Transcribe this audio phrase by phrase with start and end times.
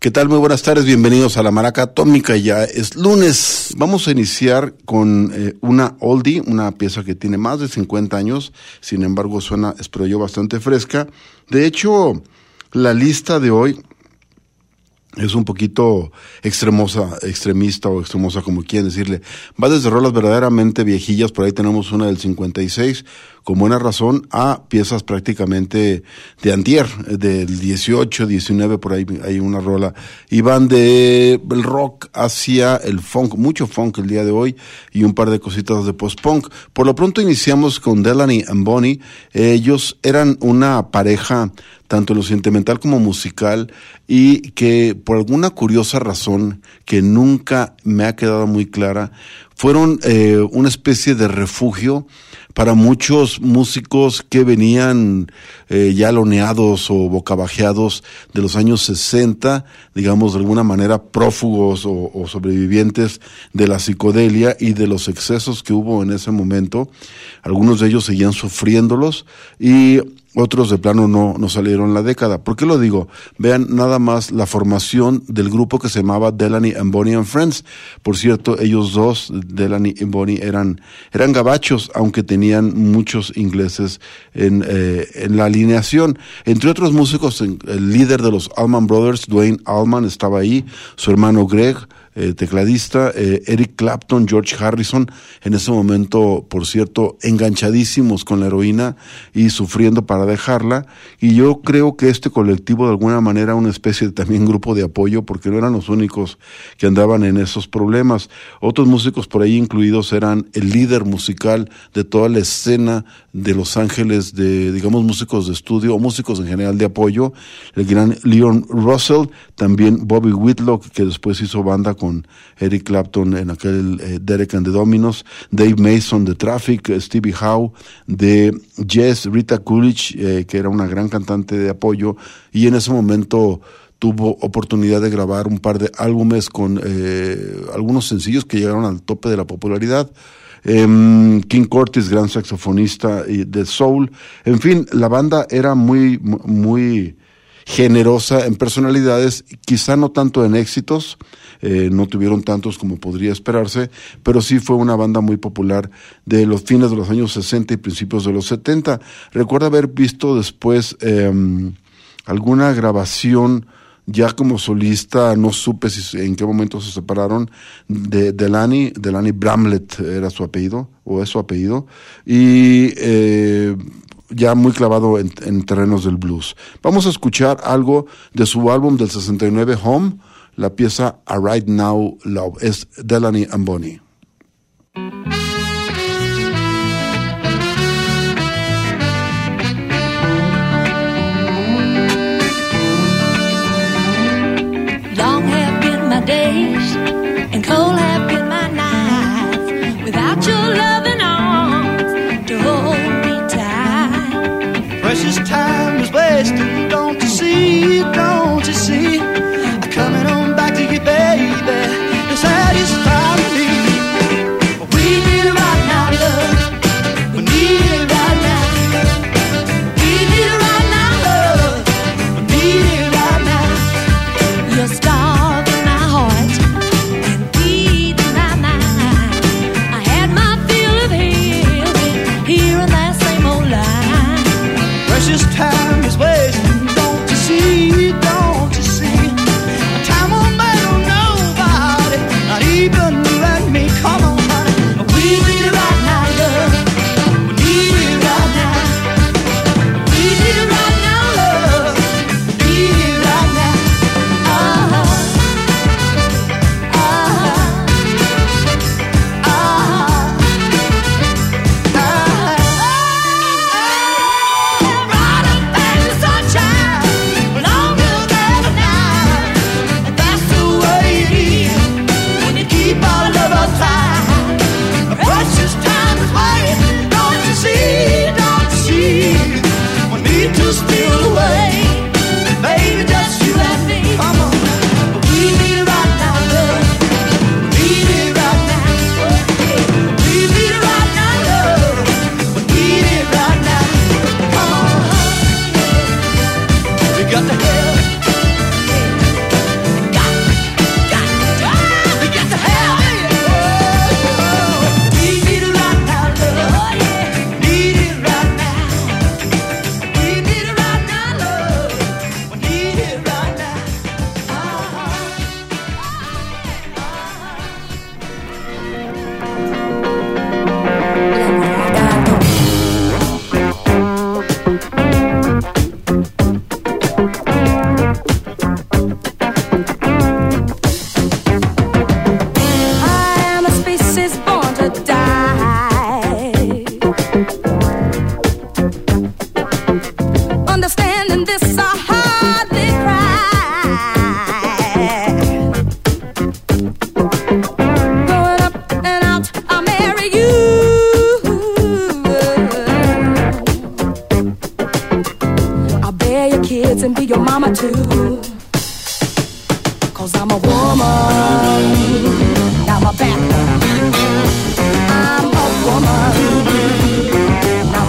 [0.00, 0.30] ¿Qué tal?
[0.30, 2.34] Muy buenas tardes, bienvenidos a la Maraca Atómica.
[2.34, 3.74] Ya es lunes.
[3.76, 8.54] Vamos a iniciar con eh, una oldie, una pieza que tiene más de 50 años,
[8.80, 11.06] sin embargo suena, espero yo, bastante fresca.
[11.50, 12.22] De hecho,
[12.72, 13.78] la lista de hoy
[15.18, 16.12] es un poquito
[16.42, 19.20] extremosa, extremista o extremosa, como quieren decirle.
[19.62, 23.04] Va desde rolas verdaderamente viejillas, por ahí tenemos una del 56,
[23.44, 26.02] con buena razón, a piezas prácticamente
[26.42, 29.94] de antier, del 18, 19, por ahí hay una rola.
[30.28, 34.56] Y van de el rock hacia el funk, mucho funk el día de hoy,
[34.92, 36.48] y un par de cositas de post-punk.
[36.72, 39.00] Por lo pronto iniciamos con Delaney and Bonnie.
[39.32, 41.52] Ellos eran una pareja
[41.90, 43.72] tanto en lo sentimental como musical,
[44.06, 49.10] y que por alguna curiosa razón que nunca me ha quedado muy clara,
[49.56, 52.06] fueron eh, una especie de refugio
[52.54, 55.30] para muchos músicos que venían
[55.68, 62.10] eh, ya loneados o bocabajeados de los años 60, digamos de alguna manera prófugos o,
[62.12, 63.20] o, sobrevivientes
[63.52, 66.90] de la psicodelia y de los excesos que hubo en ese momento.
[67.42, 69.26] Algunos de ellos seguían sufriéndolos
[69.58, 70.00] y
[70.34, 72.42] otros de plano no, no salieron la década.
[72.42, 73.08] ¿Por qué lo digo?
[73.38, 77.64] Vean nada más la formación del grupo que se llamaba Delaney and Bonnie and Friends.
[78.02, 80.80] Por cierto, ellos dos, Delaney y Bonnie, eran,
[81.12, 84.00] eran gabachos, aunque tenían muchos ingleses
[84.34, 86.18] en, eh, en la alineación.
[86.44, 90.64] Entre otros músicos, el líder de los Allman Brothers, Dwayne Allman, estaba ahí,
[90.96, 91.76] su hermano Greg,
[92.16, 95.06] eh, tecladista, eh, Eric Clapton, George Harrison,
[95.42, 98.96] en ese momento, por cierto, enganchadísimos con la heroína
[99.32, 100.86] y sufriendo para dejarla.
[101.20, 104.82] Y yo creo que este colectivo de alguna manera una especie de también grupo de
[104.82, 106.38] apoyo, porque no eran los únicos
[106.78, 108.28] que andaban en esos problemas.
[108.60, 113.76] Otros músicos por ahí incluidos eran el líder musical de toda la escena de Los
[113.76, 117.32] Ángeles, de, digamos, músicos de estudio o músicos en general de apoyo,
[117.76, 122.26] el gran Leon Russell, también Bobby Whitlock, que después hizo banda con
[122.58, 127.72] Eric Clapton en aquel eh, Derek and the Dominos, Dave Mason de Traffic, Stevie Howe
[128.06, 132.16] de Jess, Rita Coolidge, eh, que era una gran cantante de apoyo,
[132.52, 133.60] y en ese momento
[133.98, 139.02] tuvo oportunidad de grabar un par de álbumes con eh, algunos sencillos que llegaron al
[139.02, 140.10] tope de la popularidad.
[140.64, 144.10] Eh, King Curtis, gran saxofonista de soul.
[144.46, 147.16] En fin, la banda era muy, muy
[147.70, 151.18] generosa en personalidades, quizá no tanto en éxitos,
[151.62, 153.90] eh, no tuvieron tantos como podría esperarse,
[154.24, 155.88] pero sí fue una banda muy popular
[156.26, 159.00] de los fines de los años 60 y principios de los 70.
[159.30, 161.32] Recuerdo haber visto después eh,
[162.26, 163.66] alguna grabación
[164.06, 167.52] ya como solista, no supe si, en qué momento se separaron,
[167.86, 171.86] de Delany, Delany Bramlett era su apellido, o es su apellido,
[172.26, 173.76] y eh,
[174.30, 176.56] ya muy clavado en, en, terrenos del blues.
[176.82, 180.16] Vamos a escuchar algo de su álbum del 69, Home,
[180.56, 184.00] la pieza A Right Now Love, es Delany and Bonnie.
[206.42, 206.79] place to be.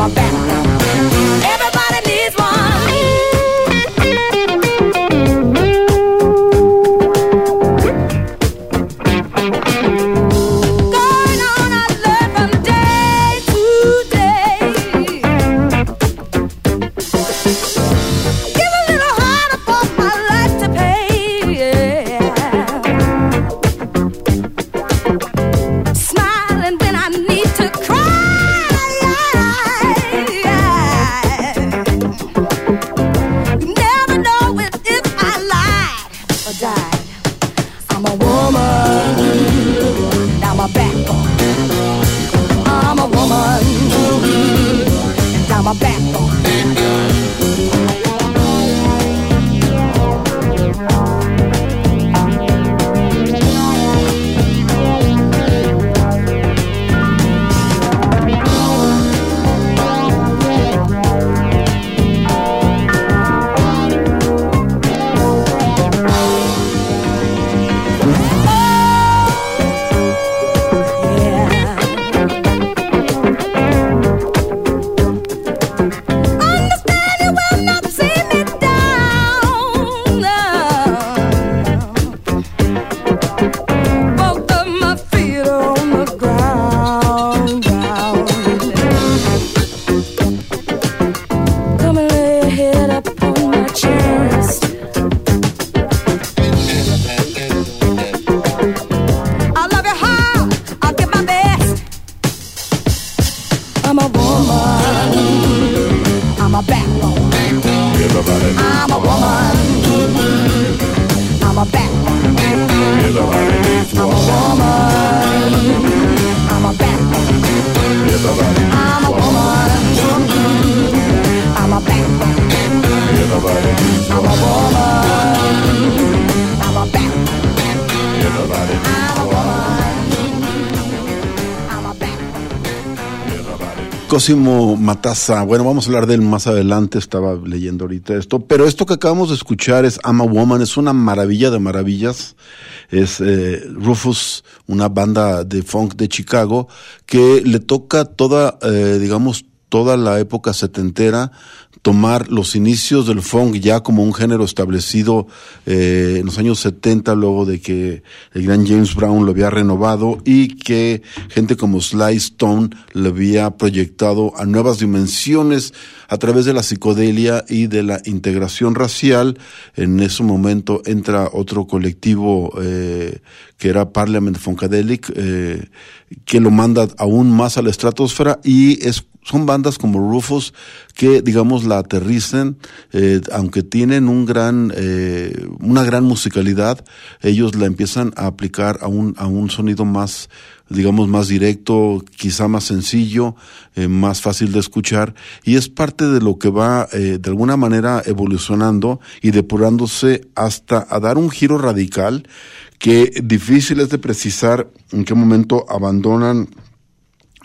[0.01, 0.50] My back.
[134.21, 138.67] Cosimo Mataza, bueno, vamos a hablar de él más adelante, estaba leyendo ahorita esto, pero
[138.67, 142.35] esto que acabamos de escuchar es I'm a Woman, es una maravilla de maravillas,
[142.91, 146.67] es eh, Rufus, una banda de funk de Chicago,
[147.07, 151.31] que le toca toda, eh, digamos, toda la época setentera,
[151.81, 155.27] tomar los inicios del funk ya como un género establecido
[155.65, 160.19] eh, en los años 70, luego de que el gran James Brown lo había renovado
[160.23, 165.73] y que gente como Sly Stone le había proyectado a nuevas dimensiones
[166.11, 169.39] a través de la psicodelia y de la integración racial.
[169.77, 173.21] En ese momento entra otro colectivo eh,
[173.57, 175.69] que era Parliament Funkadelic, eh,
[176.25, 180.51] que lo manda aún más a la estratosfera y es son bandas como Rufus
[180.95, 182.57] que, digamos, la aterricen,
[182.91, 184.73] eh, aunque tienen un gran,
[185.59, 186.83] una gran musicalidad,
[187.21, 190.27] ellos la empiezan a aplicar a un, a un sonido más,
[190.71, 193.35] digamos, más directo, quizá más sencillo,
[193.75, 195.13] eh, más fácil de escuchar,
[195.43, 200.87] y es parte de lo que va, eh, de alguna manera, evolucionando y depurándose hasta
[200.89, 202.27] a dar un giro radical
[202.79, 206.49] que difícil es de precisar en qué momento abandonan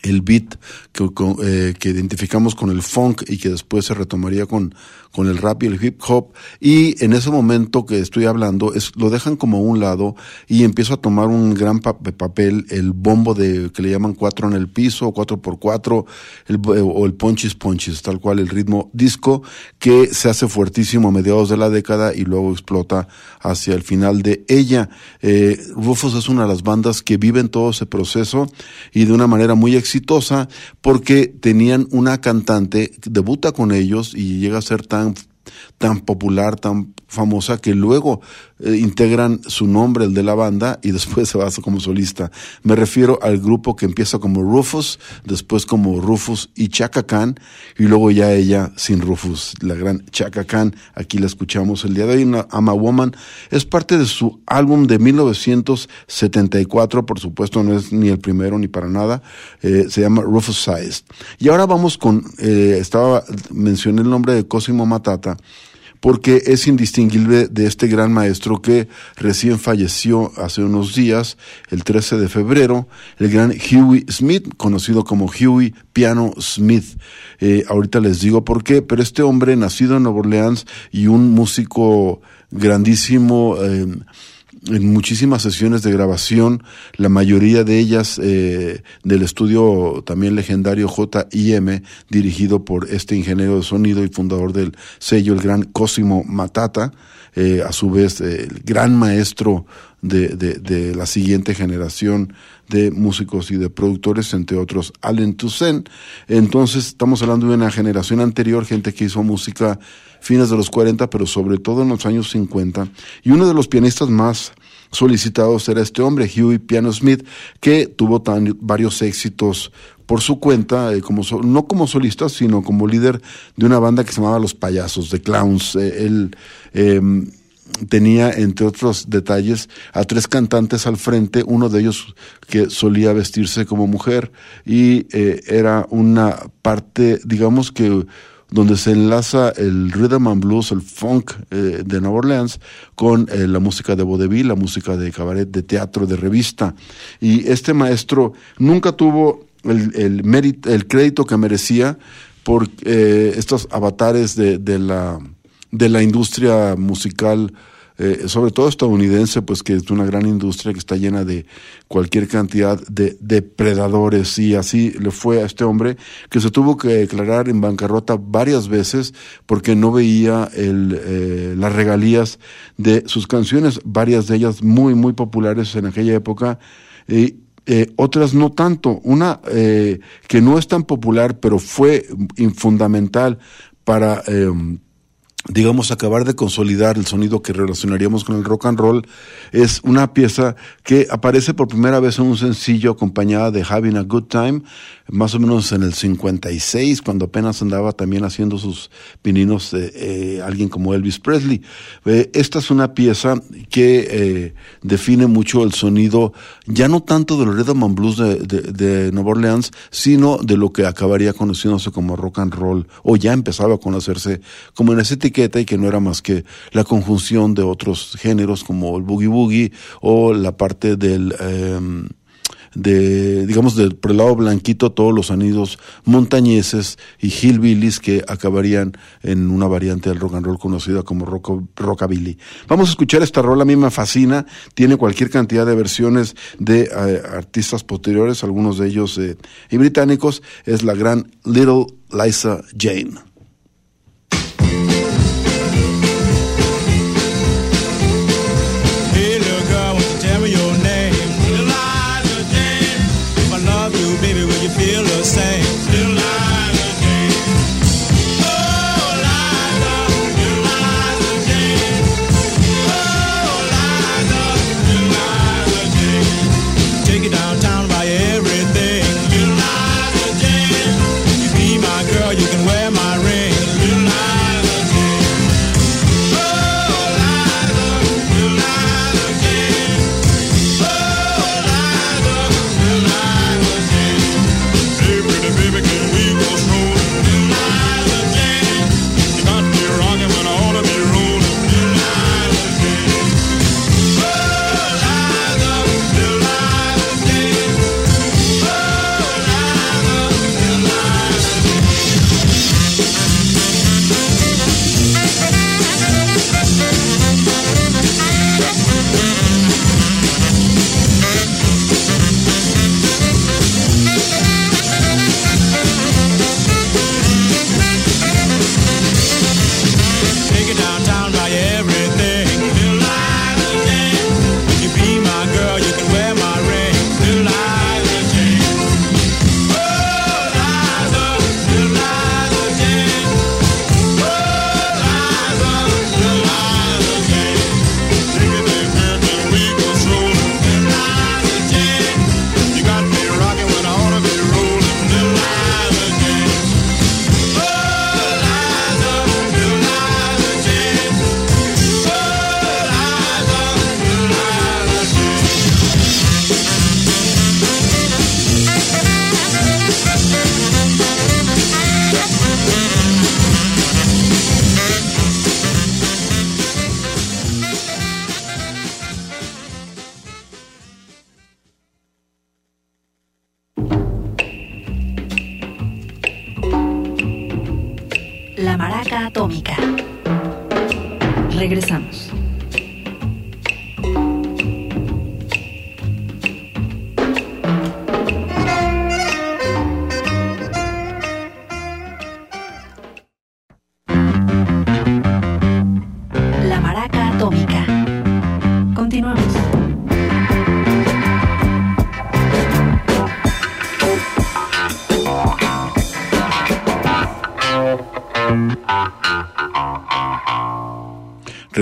[0.03, 0.57] el beat
[0.93, 1.09] que,
[1.43, 4.75] eh, que identificamos con el funk y que después se retomaría con,
[5.13, 6.33] con el rap y el hip hop.
[6.61, 10.15] Y en ese momento que estoy hablando, es, lo dejan como a un lado
[10.47, 14.49] y empiezo a tomar un gran pa- papel el bombo de que le llaman cuatro
[14.49, 16.07] en el piso, cuatro por cuatro,
[16.47, 19.43] el, o el ponchis ponchis, tal cual el ritmo disco
[19.79, 23.09] que se hace fuertísimo a mediados de la década y luego explota
[23.41, 24.89] hacia el final de ella.
[25.23, 28.47] Eh, Rufus es una de las bandas que viven todo ese proceso
[28.93, 30.49] y de una manera muy exitosa
[30.81, 35.15] porque tenían una cantante, debuta con ellos y llega a ser tan
[35.79, 38.21] tan popular, tan famosa, que luego
[38.61, 42.31] eh, integran su nombre, el de la banda, y después se va como solista.
[42.63, 47.39] Me refiero al grupo que empieza como Rufus, después como Rufus y Chaka Khan,
[47.79, 50.75] y luego ya ella sin Rufus, la gran Chaka Khan.
[50.95, 53.13] Aquí la escuchamos el día de hoy, una Ama Woman.
[53.51, 58.69] Es parte de su álbum de 1974, por supuesto no es ni el primero ni
[58.69, 59.23] para nada,
[59.63, 61.03] eh, se llama Rufus Size.
[61.39, 65.37] Y ahora vamos con, eh, estaba, mencioné el nombre de Cosimo Matata,
[66.07, 68.87] porque es indistinguible de este gran maestro que
[69.17, 71.37] recién falleció hace unos días,
[71.69, 72.87] el 13 de febrero,
[73.19, 76.97] el gran Huey Smith, conocido como Huey Piano Smith.
[77.41, 81.33] Eh, ahorita les digo por qué, pero este hombre nacido en Nueva Orleans y un
[81.33, 82.21] músico
[82.53, 83.89] grandísimo, eh,
[84.69, 86.63] en muchísimas sesiones de grabación,
[86.97, 93.63] la mayoría de ellas eh, del estudio también legendario J.I.M., dirigido por este ingeniero de
[93.63, 96.93] sonido y fundador del sello, el gran Cosimo Matata,
[97.35, 99.67] eh, a su vez el gran maestro
[100.01, 102.33] de, de, de, la siguiente generación
[102.69, 105.89] de músicos y de productores, entre otros Allen Toussaint.
[106.29, 109.79] Entonces estamos hablando de una generación anterior, gente que hizo música
[110.21, 112.89] fines de los 40, pero sobre todo en los años 50.
[113.23, 114.53] Y uno de los pianistas más
[114.91, 117.25] solicitados era este hombre, Huey Piano Smith,
[117.61, 118.23] que tuvo
[118.61, 119.73] varios éxitos
[120.07, 123.21] por su cuenta, eh, como no como solista, sino como líder
[123.57, 125.77] de una banda que se llamaba Los Payasos, de Clowns.
[125.77, 126.37] Eh, él
[126.73, 127.01] eh,
[127.89, 132.15] tenía, entre otros detalles, a tres cantantes al frente, uno de ellos
[132.49, 134.33] que solía vestirse como mujer
[134.65, 138.07] y eh, era una parte, digamos que
[138.49, 142.61] donde se enlaza el rhythm and blues, el funk eh, de Nueva Orleans
[142.95, 146.75] con eh, la música de vaudeville, la música de cabaret, de teatro, de revista.
[147.21, 151.99] Y este maestro nunca tuvo el, el, mérito, el crédito que merecía
[152.45, 155.19] por estos avatares de, la,
[155.71, 157.53] de la industria musical
[157.99, 161.47] eh, sobre todo estadounidense, pues que es una gran industria que está llena de
[161.89, 165.97] cualquier cantidad de depredadores y así le fue a este hombre
[166.29, 169.15] que se tuvo que declarar en bancarrota varias veces
[169.47, 172.39] porque no veía el, eh, las regalías
[172.77, 176.59] de sus canciones, varias de ellas muy, muy populares en aquella época.
[177.09, 177.37] Y,
[177.69, 179.01] eh, otras no tanto.
[179.03, 182.07] Una eh, que no es tan popular, pero fue
[182.55, 183.39] fundamental
[183.85, 184.49] para eh,
[185.49, 189.07] digamos, acabar de consolidar el sonido que relacionaríamos con el rock and roll,
[189.53, 194.03] es una pieza que aparece por primera vez en un sencillo acompañada de Having a
[194.03, 194.63] Good Time,
[195.09, 198.91] más o menos en el 56, cuando apenas andaba también haciendo sus
[199.23, 201.63] pininos eh, alguien como Elvis Presley.
[202.05, 206.33] Eh, esta es una pieza que eh, define mucho el sonido,
[206.67, 210.73] ya no tanto del rhythm and blues de, de, de Nueva Orleans, sino de lo
[210.73, 214.41] que acabaría conociéndose como rock and roll, o ya empezaba a conocerse
[214.75, 218.97] como en ese y que no era más que la conjunción de otros géneros como
[218.97, 221.35] el boogie boogie o la parte del...
[221.39, 222.09] Eh,
[222.77, 228.93] de, digamos, del por el lado blanquito, todos los sonidos montañeses y hillbillies que acabarían
[229.23, 232.39] en una variante del rock and roll conocida como rock, rockabilly.
[232.69, 236.83] Vamos a escuchar esta rola, a mí me fascina, tiene cualquier cantidad de versiones de
[236.83, 239.37] eh, artistas posteriores, algunos de ellos eh,
[239.71, 243.36] y británicos, es la gran Little Liza Jane.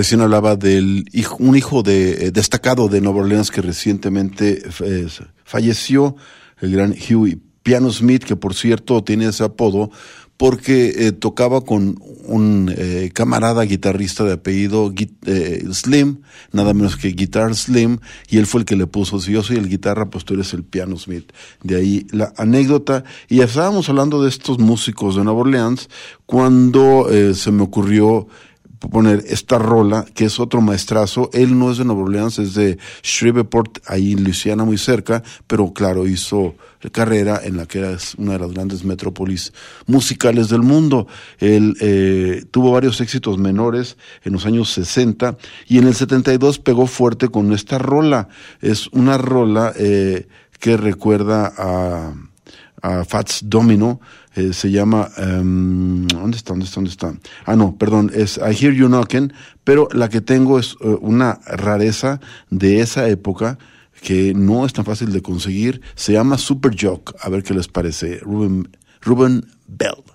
[0.05, 1.09] Recién hablaba del
[1.39, 5.07] un hijo eh, destacado de Nueva Orleans que recientemente eh,
[5.43, 6.15] falleció,
[6.59, 9.89] el gran Huey Piano Smith, que por cierto tiene ese apodo
[10.37, 12.71] porque eh, tocaba con un
[13.15, 14.93] camarada guitarrista de apellido
[15.25, 17.97] eh, Slim, nada menos que Guitar Slim,
[18.29, 20.53] y él fue el que le puso, si yo soy el guitarra, pues tú eres
[20.53, 21.31] el piano Smith.
[21.63, 23.05] De ahí la anécdota.
[23.27, 25.89] Y estábamos hablando de estos músicos de Nueva Orleans
[26.27, 28.27] cuando se me ocurrió
[28.79, 31.29] poner esta rola, que es otro maestrazo.
[31.33, 35.73] Él no es de Nueva Orleans, es de Shreveport, ahí en Luisiana, muy cerca, pero
[35.73, 36.55] claro, hizo
[36.91, 39.53] carrera en la que era una de las grandes metrópolis
[39.87, 41.07] musicales del mundo.
[41.39, 46.87] Él eh, tuvo varios éxitos menores en los años 60 y en el 72 pegó
[46.87, 48.27] fuerte con esta rola.
[48.61, 50.27] Es una rola eh,
[50.59, 52.13] que recuerda a
[52.85, 53.99] a Fats Domino,
[54.35, 56.51] eh, se llama, em, ¿dónde está?
[56.53, 56.75] ¿Dónde está?
[56.75, 57.13] ¿Dónde está?
[57.45, 61.39] Ah, no, perdón, es I Hear You Knocking, pero la que tengo es eh, una
[61.45, 62.19] rareza
[62.49, 63.57] de esa época
[64.01, 67.67] que no es tan fácil de conseguir, se llama Super Jock, a ver qué les
[67.67, 68.69] parece, Ruben,
[69.01, 70.14] Ruben Bell.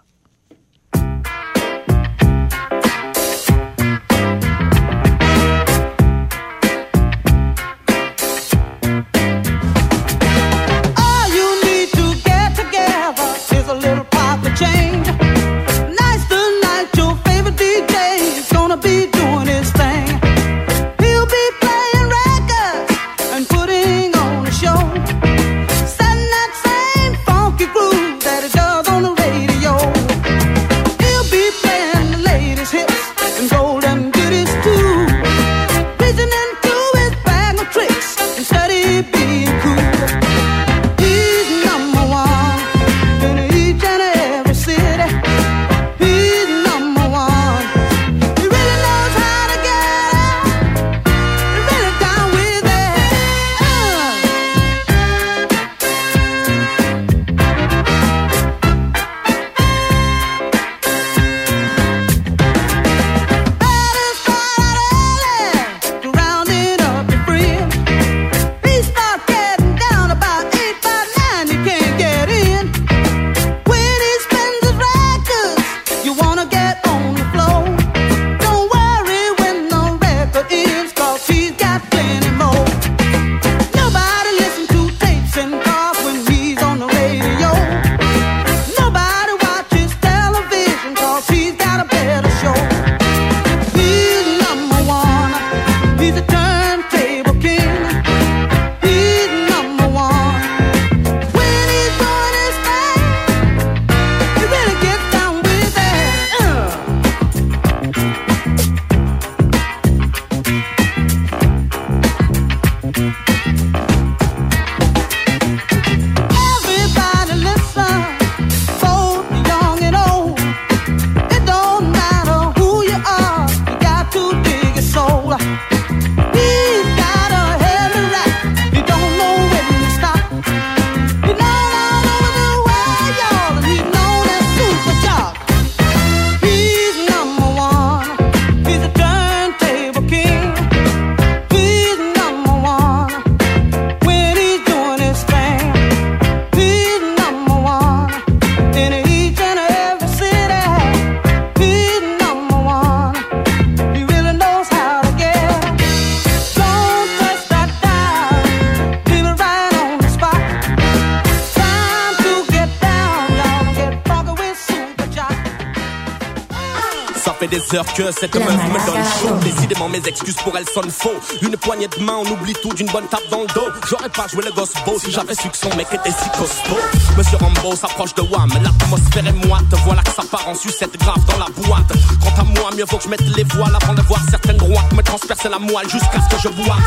[168.00, 169.59] cœur, c'est comme un me dans le chaud.
[169.70, 171.14] Mes excuses pour elle sonnent faux.
[171.42, 173.68] Une poignée de main, on oublie tout d'une bonne tape dans le dos.
[173.88, 176.78] J'aurais pas joué le gosse beau si j'avais su que son mec était si costaud.
[177.16, 179.64] Monsieur Rambo s'approche de Wham, l'atmosphère est moite.
[179.84, 181.92] Voilà que ça part en sucette grave dans la boîte.
[182.20, 184.92] Quant à moi, mieux vaut que je mette les voiles avant de voir certaines droites
[184.92, 186.78] me transpercer la moelle jusqu'à ce que je boite.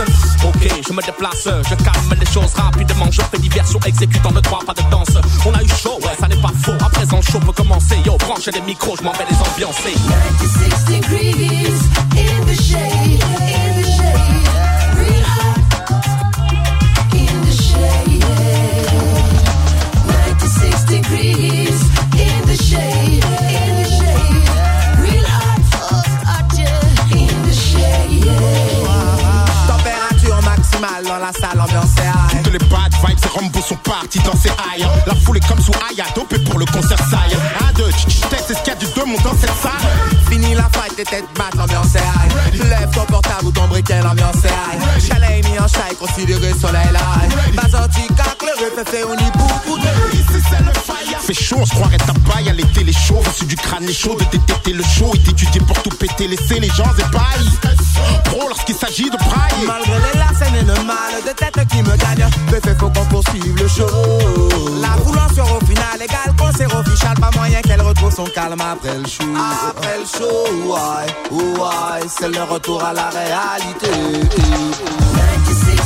[0.45, 3.07] Ok, je me déplace, je calme les choses rapidement.
[3.11, 5.17] Je fais diversion, exécutant de droit, pas de danse.
[5.45, 6.73] On a eu chaud, ouais, ça n'est pas faux.
[6.85, 7.97] À présent, le show peut commencer.
[8.05, 9.93] Yo, branchez les micros, je m'en vais les ambiancer.
[46.13, 47.55] Considéré soleil live.
[47.55, 49.79] Pas sorti cac, le fait on y beaucoup.
[50.13, 51.19] Ici c'est le fire.
[51.19, 53.21] Fait chaud, on se croirait ta paille à l'été, les chauds.
[53.25, 55.11] Reçu du crâne, les chauds, de détecter le show.
[55.15, 57.57] Et d'étudier pour tout péter, laisser les gens ébahis.
[58.25, 59.65] Pro lorsqu'il s'agit de braille.
[59.65, 63.05] Malgré les larcènes et le mal de tête qui me gagne, de fait faut qu'on
[63.05, 63.87] poursuive le show.
[64.81, 64.93] La
[65.33, 69.23] sur au final égal, concert officiel, pas moyen qu'elle retrouve son calme après le show.
[69.69, 73.89] Après le show, ouais, ouais, c'est le retour à la réalité.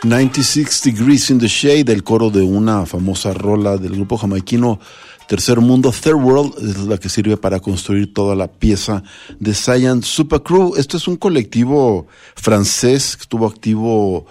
[0.05, 4.79] 96 Degrees in the Shade, el coro de una famosa rola del grupo jamaiquino
[5.27, 9.03] Tercer Mundo, Third World, es la que sirve para construir toda la pieza
[9.41, 10.75] de Science Super Crew.
[10.77, 14.27] Esto es un colectivo francés que estuvo activo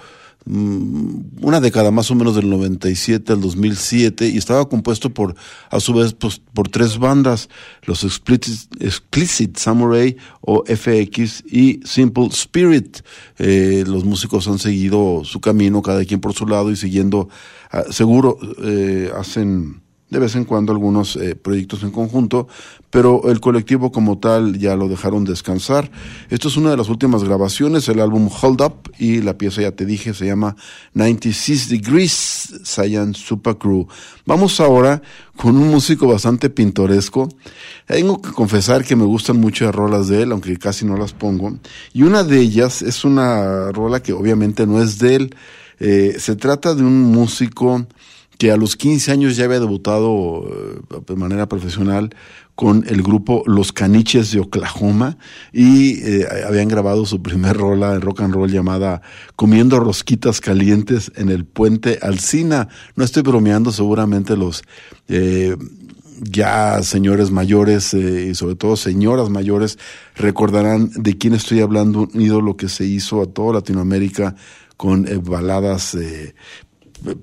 [0.46, 5.36] una década más o menos del 97 al 2007 y estaba compuesto por
[5.70, 7.50] a su vez pues, por tres bandas
[7.84, 13.00] los Explicit, Explicit Samurai o FX y Simple Spirit.
[13.38, 17.30] Eh, los músicos han seguido su camino cada quien por su lado y siguiendo
[17.72, 19.83] ah, seguro eh, hacen
[20.14, 22.48] de vez en cuando algunos eh, proyectos en conjunto,
[22.92, 25.90] pero el colectivo como tal ya lo dejaron descansar.
[26.30, 29.72] Esto es una de las últimas grabaciones, el álbum Hold Up, y la pieza ya
[29.72, 30.56] te dije, se llama
[30.94, 33.88] 96 Degrees Saiyan Super Crew.
[34.28, 35.02] Vamos ahora
[35.36, 37.28] con un músico bastante pintoresco.
[37.88, 41.14] Tengo que confesar que me gustan mucho las rolas de él, aunque casi no las
[41.14, 41.58] pongo.
[41.92, 45.36] Y una de ellas es una rola que obviamente no es de él.
[45.80, 47.88] Eh, se trata de un músico
[48.44, 52.14] que a los 15 años ya había debutado eh, de manera profesional
[52.56, 55.18] con el grupo Los Caniches de Oklahoma
[55.54, 59.02] y eh, habían grabado su primer rola de rock and roll llamada
[59.38, 62.68] Comiendo rosquitas calientes en el puente Alcina.
[62.98, 64.64] No estoy bromeando, seguramente los
[65.08, 65.56] eh,
[66.20, 69.80] ya señores mayores eh, y sobre todo señoras mayores
[70.18, 74.36] recordarán de quién estoy hablando, un ídolo que se hizo a toda Latinoamérica
[74.76, 75.96] con baladas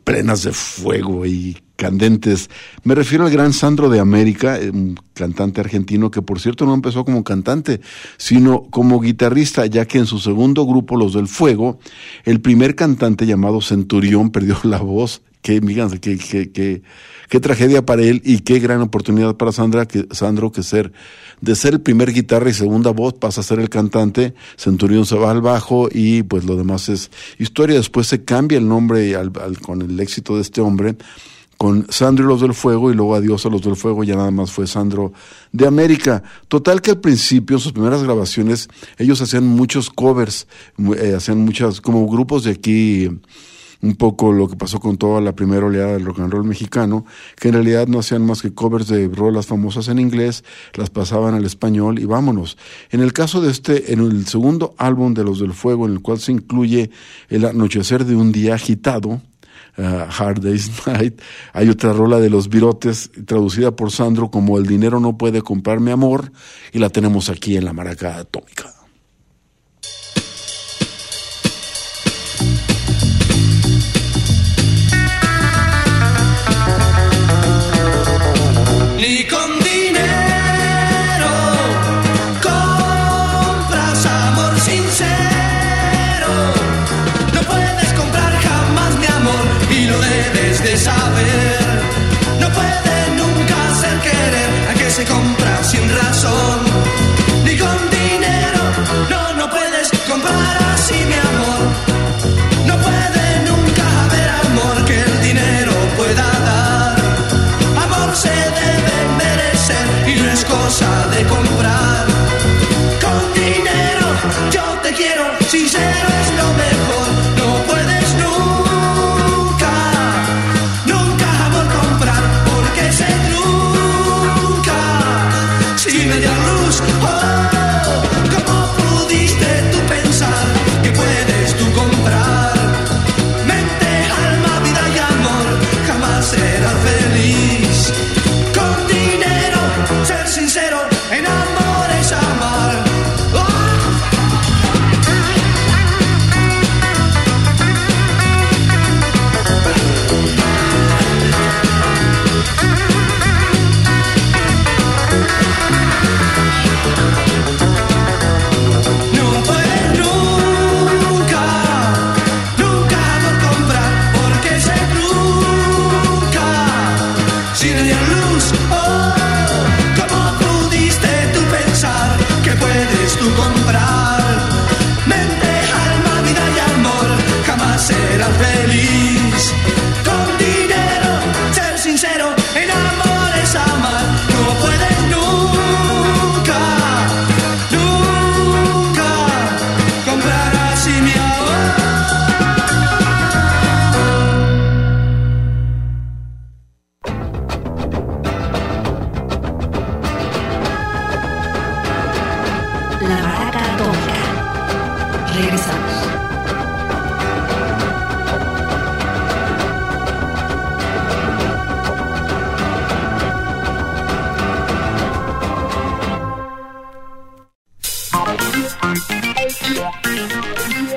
[0.04, 2.50] plenas de fuego y candentes.
[2.84, 7.04] Me refiero al gran Sandro de América, un cantante argentino que por cierto no empezó
[7.04, 7.80] como cantante,
[8.18, 11.78] sino como guitarrista, ya que en su segundo grupo, Los del Fuego,
[12.24, 15.22] el primer cantante llamado Centurión perdió la voz.
[15.42, 16.82] Qué, qué, qué, qué,
[17.28, 20.92] qué tragedia para él y qué gran oportunidad para Sandra, que, Sandro que ser,
[21.40, 25.16] de ser el primer guitarra y segunda voz pasa a ser el cantante, Centurión se
[25.16, 27.76] va al bajo y pues lo demás es historia.
[27.76, 30.96] Después se cambia el nombre al, al, con el éxito de este hombre
[31.60, 34.30] con Sandro y los del Fuego y luego Adiós a los del Fuego, ya nada
[34.30, 35.12] más fue Sandro
[35.52, 36.22] de América.
[36.48, 40.46] Total que al principio, en sus primeras grabaciones, ellos hacían muchos covers,
[40.96, 43.10] eh, hacían muchas, como grupos de aquí,
[43.82, 47.04] un poco lo que pasó con toda la primera oleada del rock and roll mexicano,
[47.36, 51.34] que en realidad no hacían más que covers de rolas famosas en inglés, las pasaban
[51.34, 52.58] al español y vámonos.
[52.90, 56.00] En el caso de este, en el segundo álbum de Los del Fuego, en el
[56.00, 56.90] cual se incluye
[57.28, 59.22] El anochecer de un día agitado,
[59.78, 61.20] uh, Hard Day's Night,
[61.52, 65.80] hay otra rola de Los Virotes, traducida por Sandro como El dinero no puede comprar
[65.80, 66.32] mi amor,
[66.72, 68.79] y la tenemos aquí en la maraca atómica.
[110.50, 112.09] Cosa de comprar.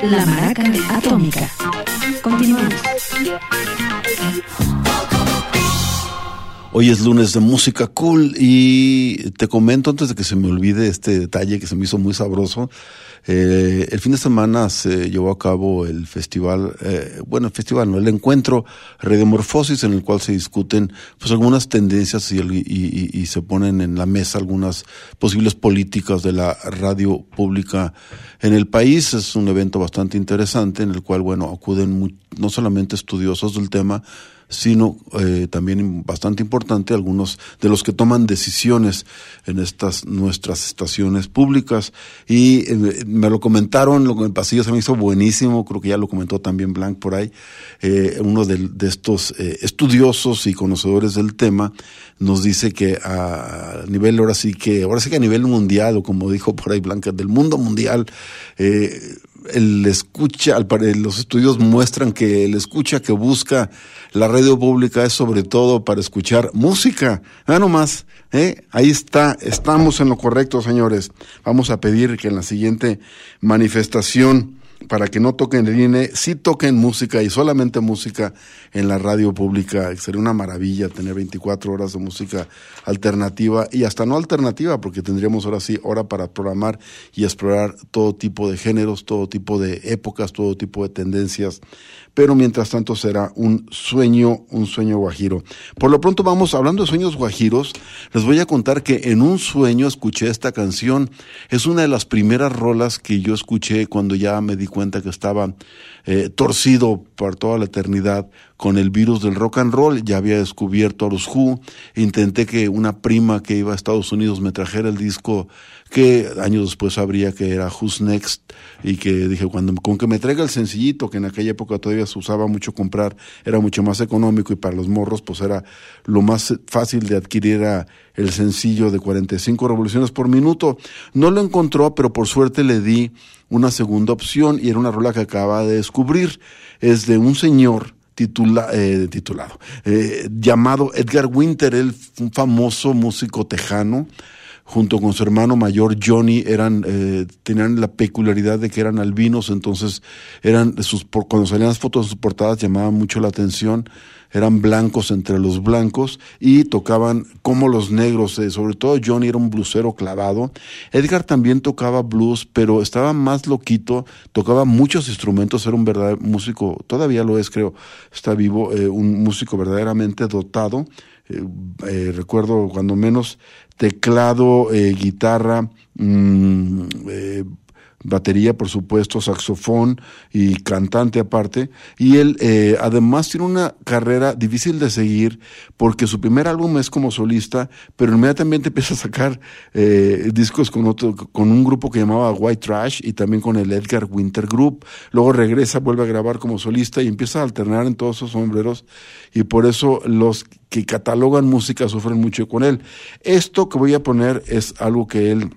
[0.04, 1.50] La Maraca Atómica.
[2.22, 2.74] Continuamos.
[6.74, 10.90] Hoy es lunes de música cool y te comento antes de que se me olvide
[10.90, 12.70] este detalle que se me hizo muy sabroso.
[13.26, 17.90] Eh, el fin de semana se llevó a cabo el festival, eh, bueno, el festival,
[17.90, 18.66] no, el encuentro
[19.00, 23.96] Radiomorfosis en el cual se discuten pues algunas tendencias y, y- y- se ponen en
[23.96, 24.84] la mesa algunas
[25.20, 27.94] posibles políticas de la radio pública
[28.42, 29.14] en el país.
[29.14, 34.04] Es un evento bastante interesante en el cual, bueno, acuden no solamente estudiosos del tema,
[34.50, 39.06] sino eh, también bastante importante algunos de los que toman decisiones
[39.46, 41.94] en estas nuestras estaciones públicas.
[42.28, 45.98] Y eh, me lo comentaron lo el pasillo se me hizo buenísimo creo que ya
[45.98, 47.32] lo comentó también Blanc por ahí
[47.82, 51.74] eh, uno de, de estos eh, estudiosos y conocedores del tema
[52.20, 56.04] nos dice que a nivel ahora sí que ahora sí que a nivel mundial o
[56.04, 58.06] como dijo por ahí Blanca del mundo mundial
[58.58, 59.18] eh,
[59.52, 63.70] el escucha, pare- los estudios muestran que el escucha que busca
[64.12, 67.22] la radio pública es sobre todo para escuchar música.
[67.46, 68.66] Ah, nomás, ¿eh?
[68.72, 71.12] Ahí está, estamos en lo correcto, señores.
[71.44, 73.00] Vamos a pedir que en la siguiente
[73.42, 78.34] manifestación, para que no toquen el INE, sí toquen música y solamente música
[78.72, 79.96] en la radio pública.
[79.96, 82.48] Sería una maravilla tener 24 horas de música
[82.86, 86.80] alternativa y hasta no alternativa, porque tendríamos ahora sí hora para programar
[87.14, 91.62] y explorar todo tipo de géneros, todo tipo de épocas, todo tipo de tendencias.
[92.14, 95.44] Pero mientras tanto será un sueño, un sueño guajiro.
[95.80, 97.74] Por lo pronto vamos, hablando de sueños guajiros,
[98.14, 101.10] les voy a contar que en un sueño escuché esta canción.
[101.50, 105.10] Es una de las primeras rolas que yo escuché cuando ya me di cuenta que
[105.10, 105.54] estaba
[106.06, 108.30] eh, torcido para toda la eternidad
[108.64, 110.02] con el virus del rock and roll.
[110.06, 111.60] Ya había descubierto a los Who.
[111.96, 115.50] Intenté que una prima que iba a Estados Unidos me trajera el disco
[115.90, 120.18] que años después sabría que era Who's Next y que dije cuando con que me
[120.18, 124.00] traiga el sencillito que en aquella época todavía se usaba mucho comprar era mucho más
[124.00, 125.64] económico y para los morros pues era
[126.06, 130.78] lo más fácil de adquirir era el sencillo de 45 revoluciones por minuto
[131.14, 133.12] no lo encontró pero por suerte le di
[133.50, 136.40] una segunda opción y era una rola que acaba de descubrir
[136.80, 143.46] es de un señor titula, eh, titulado eh, llamado Edgar Winter él un famoso músico
[143.46, 144.08] tejano
[144.66, 149.50] junto con su hermano mayor Johnny eran eh, tenían la peculiaridad de que eran albinos
[149.50, 150.02] entonces
[150.42, 153.90] eran sus cuando salían las fotos de sus portadas llamaban mucho la atención
[154.34, 158.40] eran blancos entre los blancos y tocaban como los negros.
[158.40, 160.52] Eh, sobre todo Johnny era un blusero clavado.
[160.92, 166.84] Edgar también tocaba blues pero estaba más loquito tocaba muchos instrumentos era un verdadero músico
[166.88, 167.74] todavía lo es creo
[168.12, 170.86] está vivo eh, un músico verdaderamente dotado.
[171.30, 171.44] Eh,
[171.88, 173.40] eh, recuerdo cuando menos
[173.78, 176.84] teclado, guitarra, mm,
[178.04, 180.00] batería, por supuesto, saxofón
[180.32, 181.70] y cantante aparte.
[181.98, 185.40] Y él eh, además tiene una carrera difícil de seguir
[185.78, 189.40] porque su primer álbum es como solista, pero inmediatamente empieza a sacar
[189.74, 193.72] eh, discos con otro, con un grupo que llamaba White Trash y también con el
[193.72, 194.86] Edgar Winter Group.
[195.12, 198.86] Luego regresa, vuelve a grabar como solista y empieza a alternar en todos esos sombreros
[199.34, 202.82] y por eso los que catalogan música sufren mucho con él.
[203.22, 205.52] Esto que voy a poner es algo que él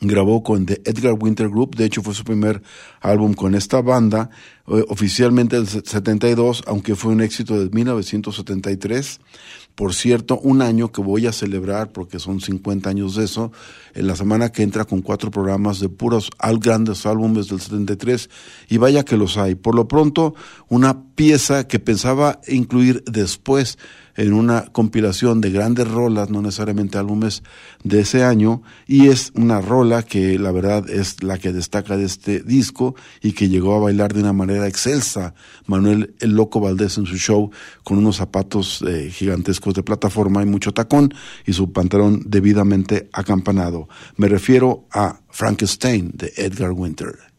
[0.00, 2.62] grabó con The Edgar Winter Group, de hecho fue su primer
[3.00, 4.30] álbum con esta banda,
[4.68, 9.20] eh, oficialmente del 72, aunque fue un éxito de 1973.
[9.74, 13.52] Por cierto, un año que voy a celebrar, porque son 50 años de eso,
[13.94, 18.30] en la semana que entra con cuatro programas de puros al grandes álbumes del 73,
[18.70, 19.54] y vaya que los hay.
[19.54, 20.34] Por lo pronto,
[20.68, 23.76] una pieza que pensaba incluir después
[24.16, 27.42] en una compilación de grandes rolas, no necesariamente álbumes
[27.84, 32.04] de ese año, y es una rola que la verdad es la que destaca de
[32.04, 35.34] este disco y que llegó a bailar de una manera excelsa
[35.66, 37.50] Manuel el Loco Valdés en su show
[37.84, 41.12] con unos zapatos eh, gigantescos de plataforma y mucho tacón
[41.44, 43.88] y su pantalón debidamente acampanado.
[44.16, 47.35] Me refiero a Frankenstein de Edgar Winter.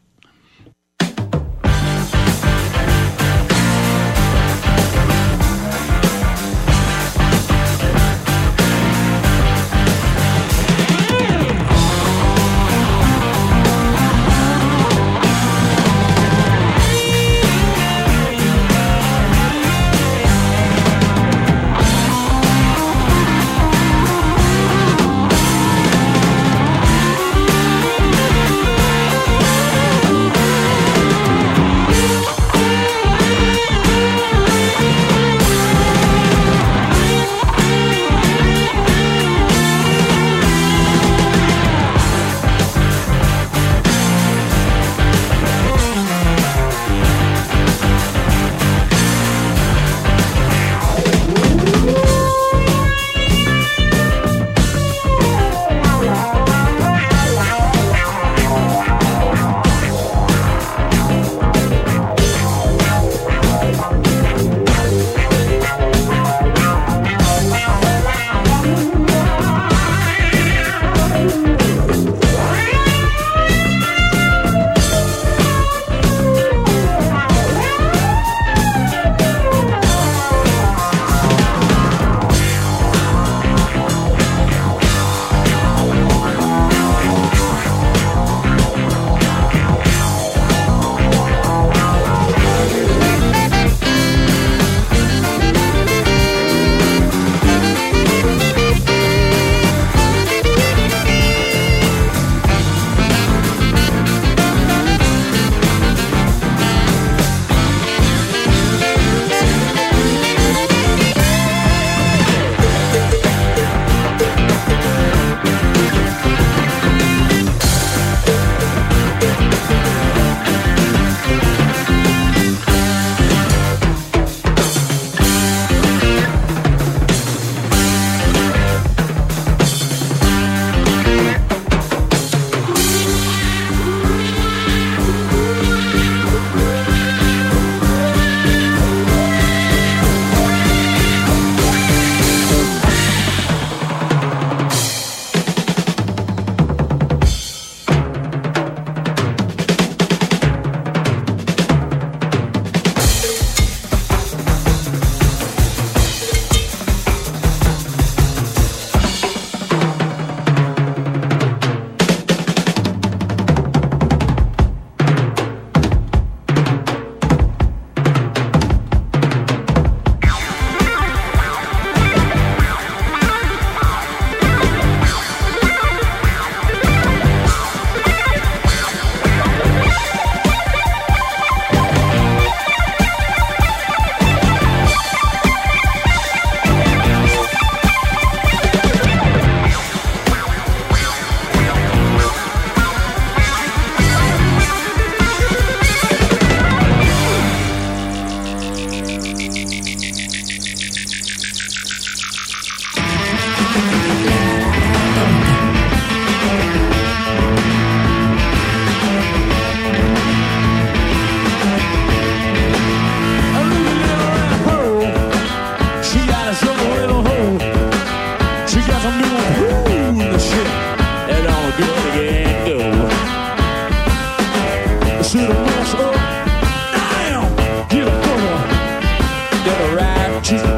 [230.50, 230.77] A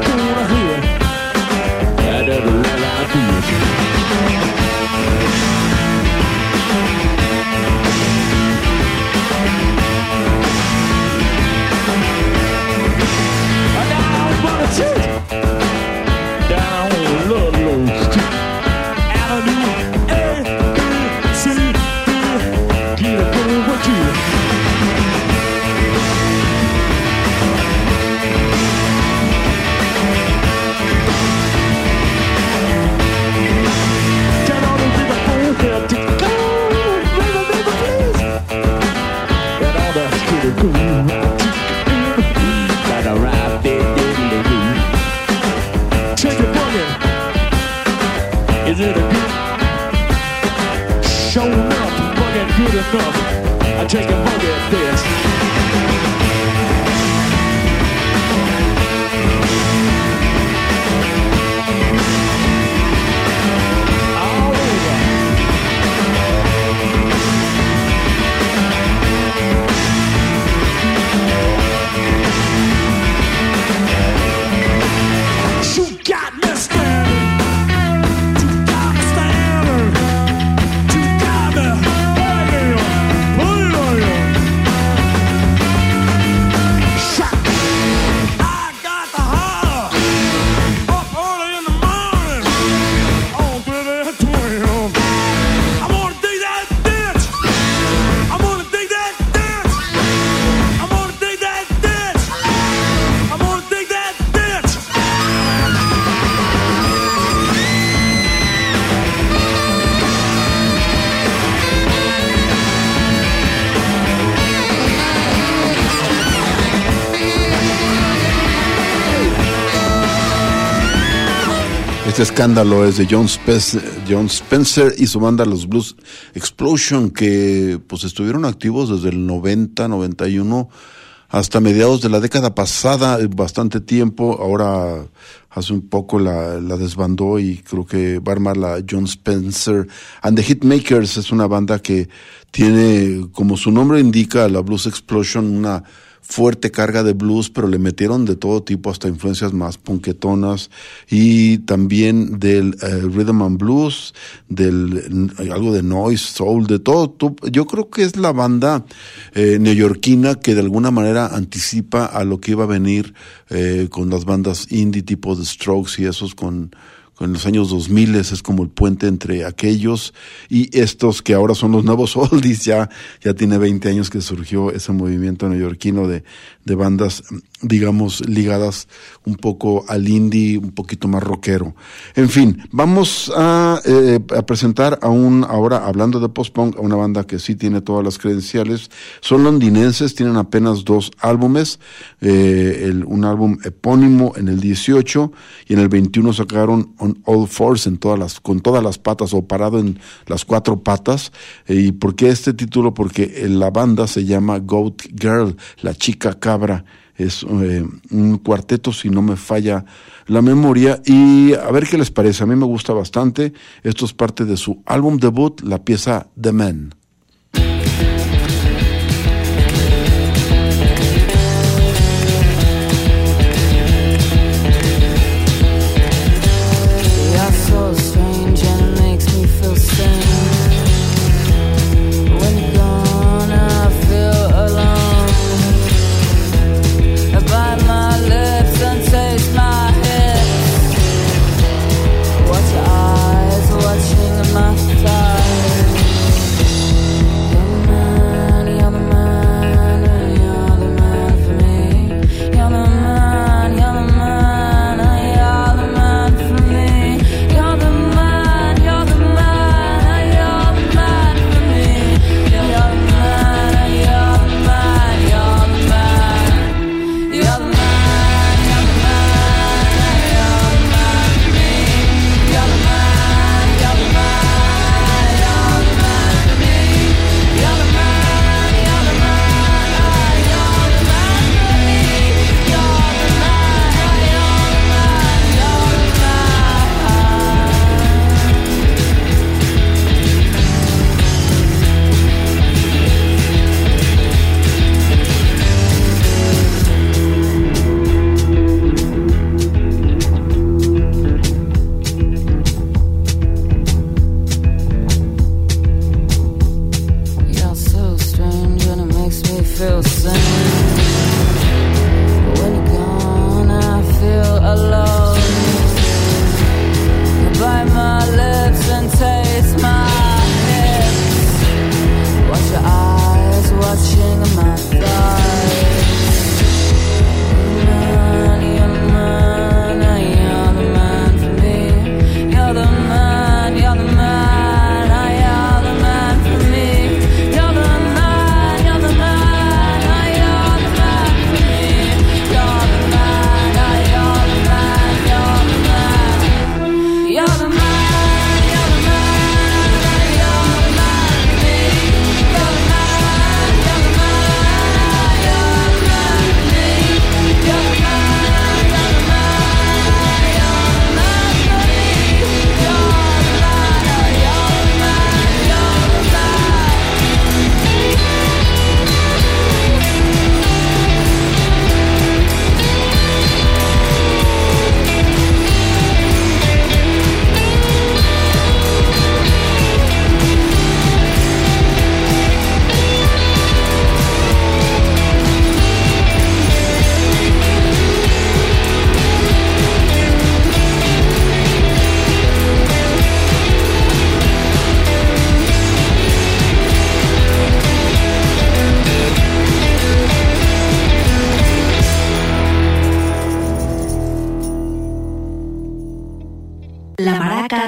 [122.20, 125.96] Este escándalo es de John Spencer, John Spencer y su banda Los Blues
[126.34, 130.68] Explosion, que pues estuvieron activos desde el 90, 91
[131.30, 134.36] hasta mediados de la década pasada, bastante tiempo.
[134.38, 135.06] Ahora
[135.48, 139.88] hace un poco la, la desbandó y creo que va a armar la John Spencer
[140.20, 141.16] and the Hitmakers.
[141.16, 142.10] Es una banda que
[142.50, 145.84] tiene, como su nombre indica, la Blues Explosion, una
[146.30, 150.70] fuerte carga de blues, pero le metieron de todo tipo, hasta influencias más punketonas
[151.10, 154.14] y también del eh, rhythm and blues,
[154.48, 157.16] del eh, algo de noise, soul, de todo.
[157.50, 158.84] Yo creo que es la banda
[159.34, 163.12] eh, neoyorquina que de alguna manera anticipa a lo que iba a venir
[163.48, 166.70] eh, con las bandas indie tipo The Strokes y esos con
[167.20, 170.14] en los años 2000 es como el puente entre aquellos
[170.48, 172.88] y estos que ahora son los nuevos oldies, ya,
[173.22, 176.24] ya tiene 20 años que surgió ese movimiento neoyorquino de,
[176.64, 177.24] de bandas,
[177.62, 178.88] digamos, ligadas
[179.24, 181.74] un poco al indie, un poquito más rockero.
[182.14, 187.26] En fin, vamos a, eh, presentar a un, ahora hablando de post-punk, a una banda
[187.26, 188.90] que sí tiene todas las credenciales.
[189.20, 191.80] Son londinenses, tienen apenas dos álbumes,
[192.20, 195.32] eh, un álbum epónimo en el 18
[195.66, 196.94] y en el 21 sacaron
[197.24, 200.80] On All Fours en todas las, con todas las patas o parado en las cuatro
[200.80, 201.32] patas.
[201.66, 202.94] Eh, ¿Y por qué este título?
[202.94, 206.84] Porque eh, la banda se llama Goat Girl, la chica cabra.
[207.16, 209.84] Es eh, un cuarteto, si no me falla
[210.26, 211.02] la memoria.
[211.04, 212.44] Y a ver qué les parece.
[212.44, 213.52] A mí me gusta bastante.
[213.82, 216.99] Esto es parte de su álbum debut, la pieza The Man.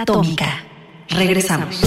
[0.02, 0.64] Atómica.
[1.10, 1.80] Regresamos.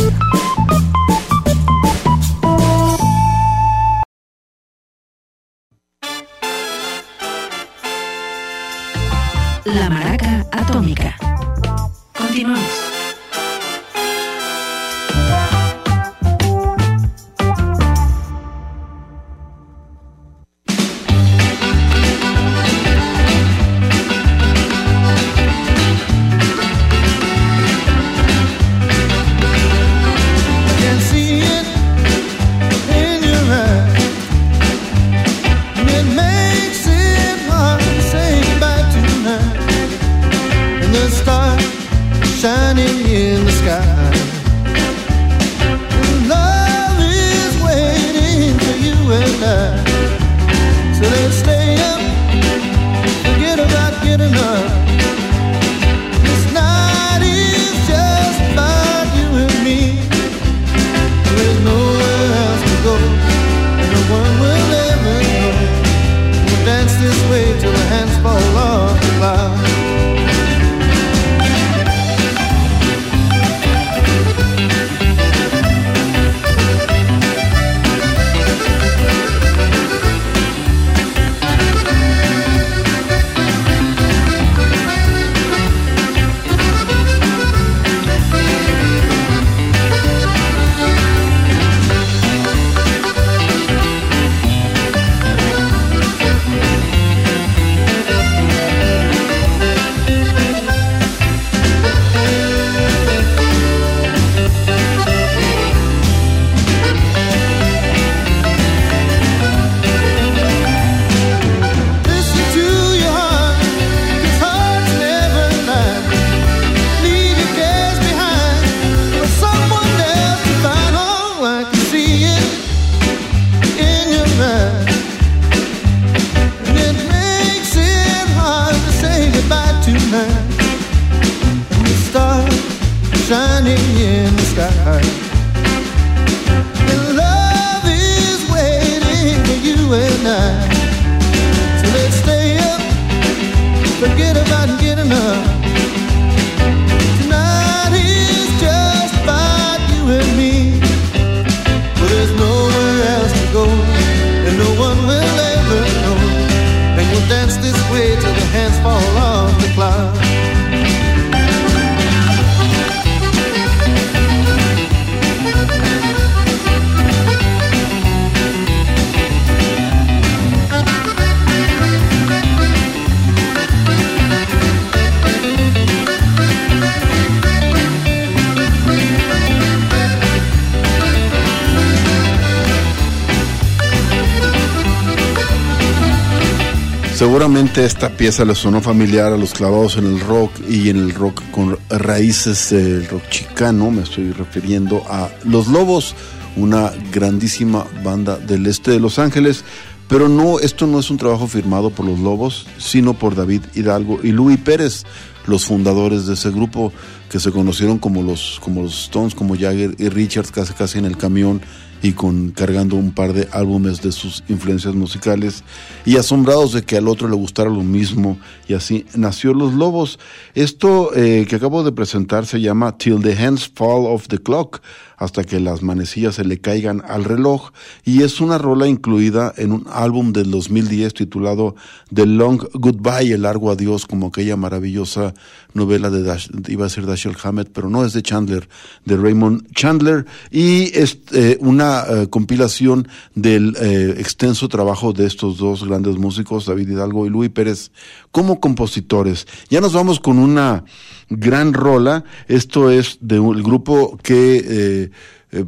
[187.16, 191.14] Seguramente esta pieza le sonó familiar a los clavados en el rock y en el
[191.14, 193.90] rock con raíces del rock chicano.
[193.90, 196.14] Me estoy refiriendo a Los Lobos,
[196.58, 199.64] una grandísima banda del este de Los Ángeles.
[200.10, 204.20] Pero no, esto no es un trabajo firmado por los Lobos, sino por David Hidalgo
[204.22, 205.06] y Louis Pérez,
[205.48, 206.92] los fundadores de ese grupo
[207.30, 211.06] que se conocieron como los, como los Stones, como Jagger y Richards, casi casi en
[211.06, 211.62] el camión
[212.06, 215.64] y con cargando un par de álbumes de sus influencias musicales
[216.06, 218.38] y asombrados de que al otro le gustara lo mismo
[218.68, 220.20] y así nació Los Lobos.
[220.54, 224.84] Esto eh, que acabo de presentar se llama Till the Hands Fall of the Clock,
[225.18, 227.72] hasta que las manecillas se le caigan al reloj.
[228.04, 231.76] Y es una rola incluida en un álbum del 2010 titulado
[232.14, 235.34] The Long Goodbye, el largo adiós, como aquella maravillosa
[235.74, 238.68] novela de Dash, iba a ser Dashiell Hammett, pero no es de Chandler,
[239.04, 240.26] de Raymond Chandler.
[240.52, 246.66] Y es eh, una eh, compilación del eh, extenso trabajo de estos dos grandes músicos,
[246.66, 247.92] David Hidalgo y Luis Pérez,
[248.36, 249.48] como compositores.
[249.70, 250.84] Ya nos vamos con una
[251.30, 252.26] gran rola.
[252.50, 255.10] Esto es del grupo que, eh,
[255.54, 255.66] eh,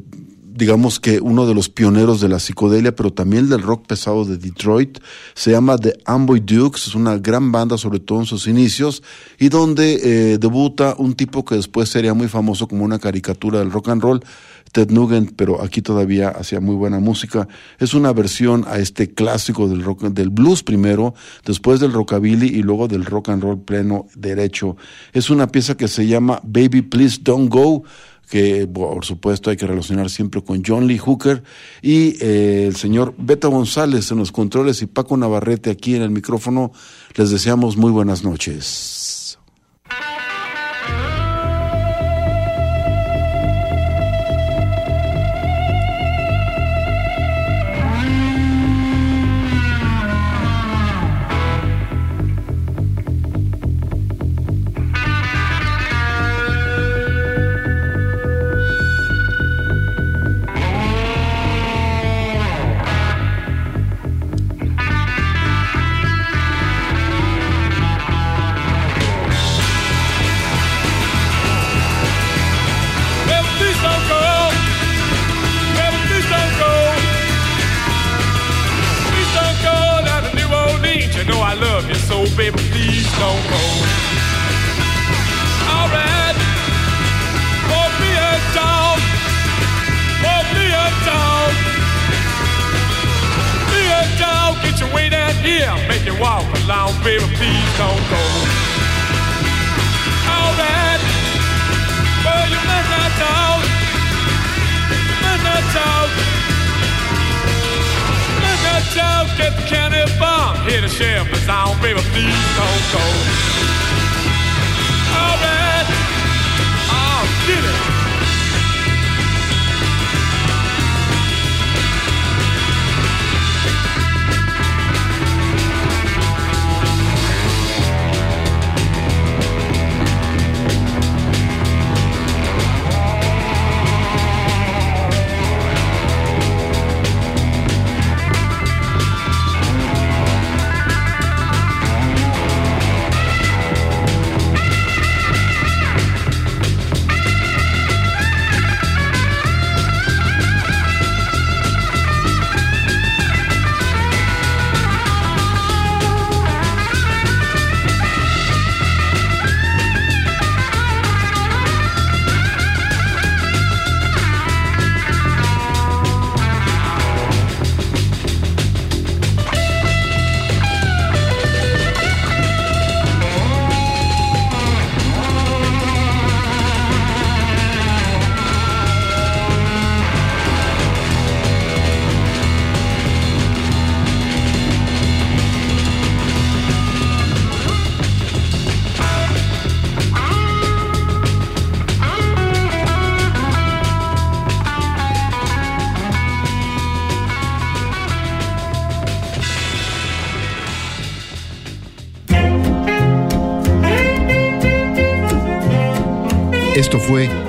[0.53, 4.35] digamos que uno de los pioneros de la psicodelia, pero también del rock pesado de
[4.35, 4.99] Detroit.
[5.33, 6.87] Se llama The Amboy Dukes.
[6.87, 9.01] Es una gran banda, sobre todo en sus inicios,
[9.39, 10.01] y donde
[10.33, 14.01] eh, debuta un tipo que después sería muy famoso como una caricatura del rock and
[14.01, 14.21] roll.
[14.71, 17.47] Ted Nugent, pero aquí todavía hacía muy buena música.
[17.79, 21.13] Es una versión a este clásico del rock, del blues primero,
[21.45, 24.77] después del rockabilly y luego del rock and roll pleno derecho.
[25.13, 27.83] Es una pieza que se llama Baby Please Don't Go
[28.29, 31.43] que por supuesto hay que relacionar siempre con John Lee Hooker
[31.81, 36.09] y eh, el señor Beto González en los controles y Paco Navarrete aquí en el
[36.09, 36.71] micrófono.
[37.15, 39.06] Les deseamos muy buenas noches.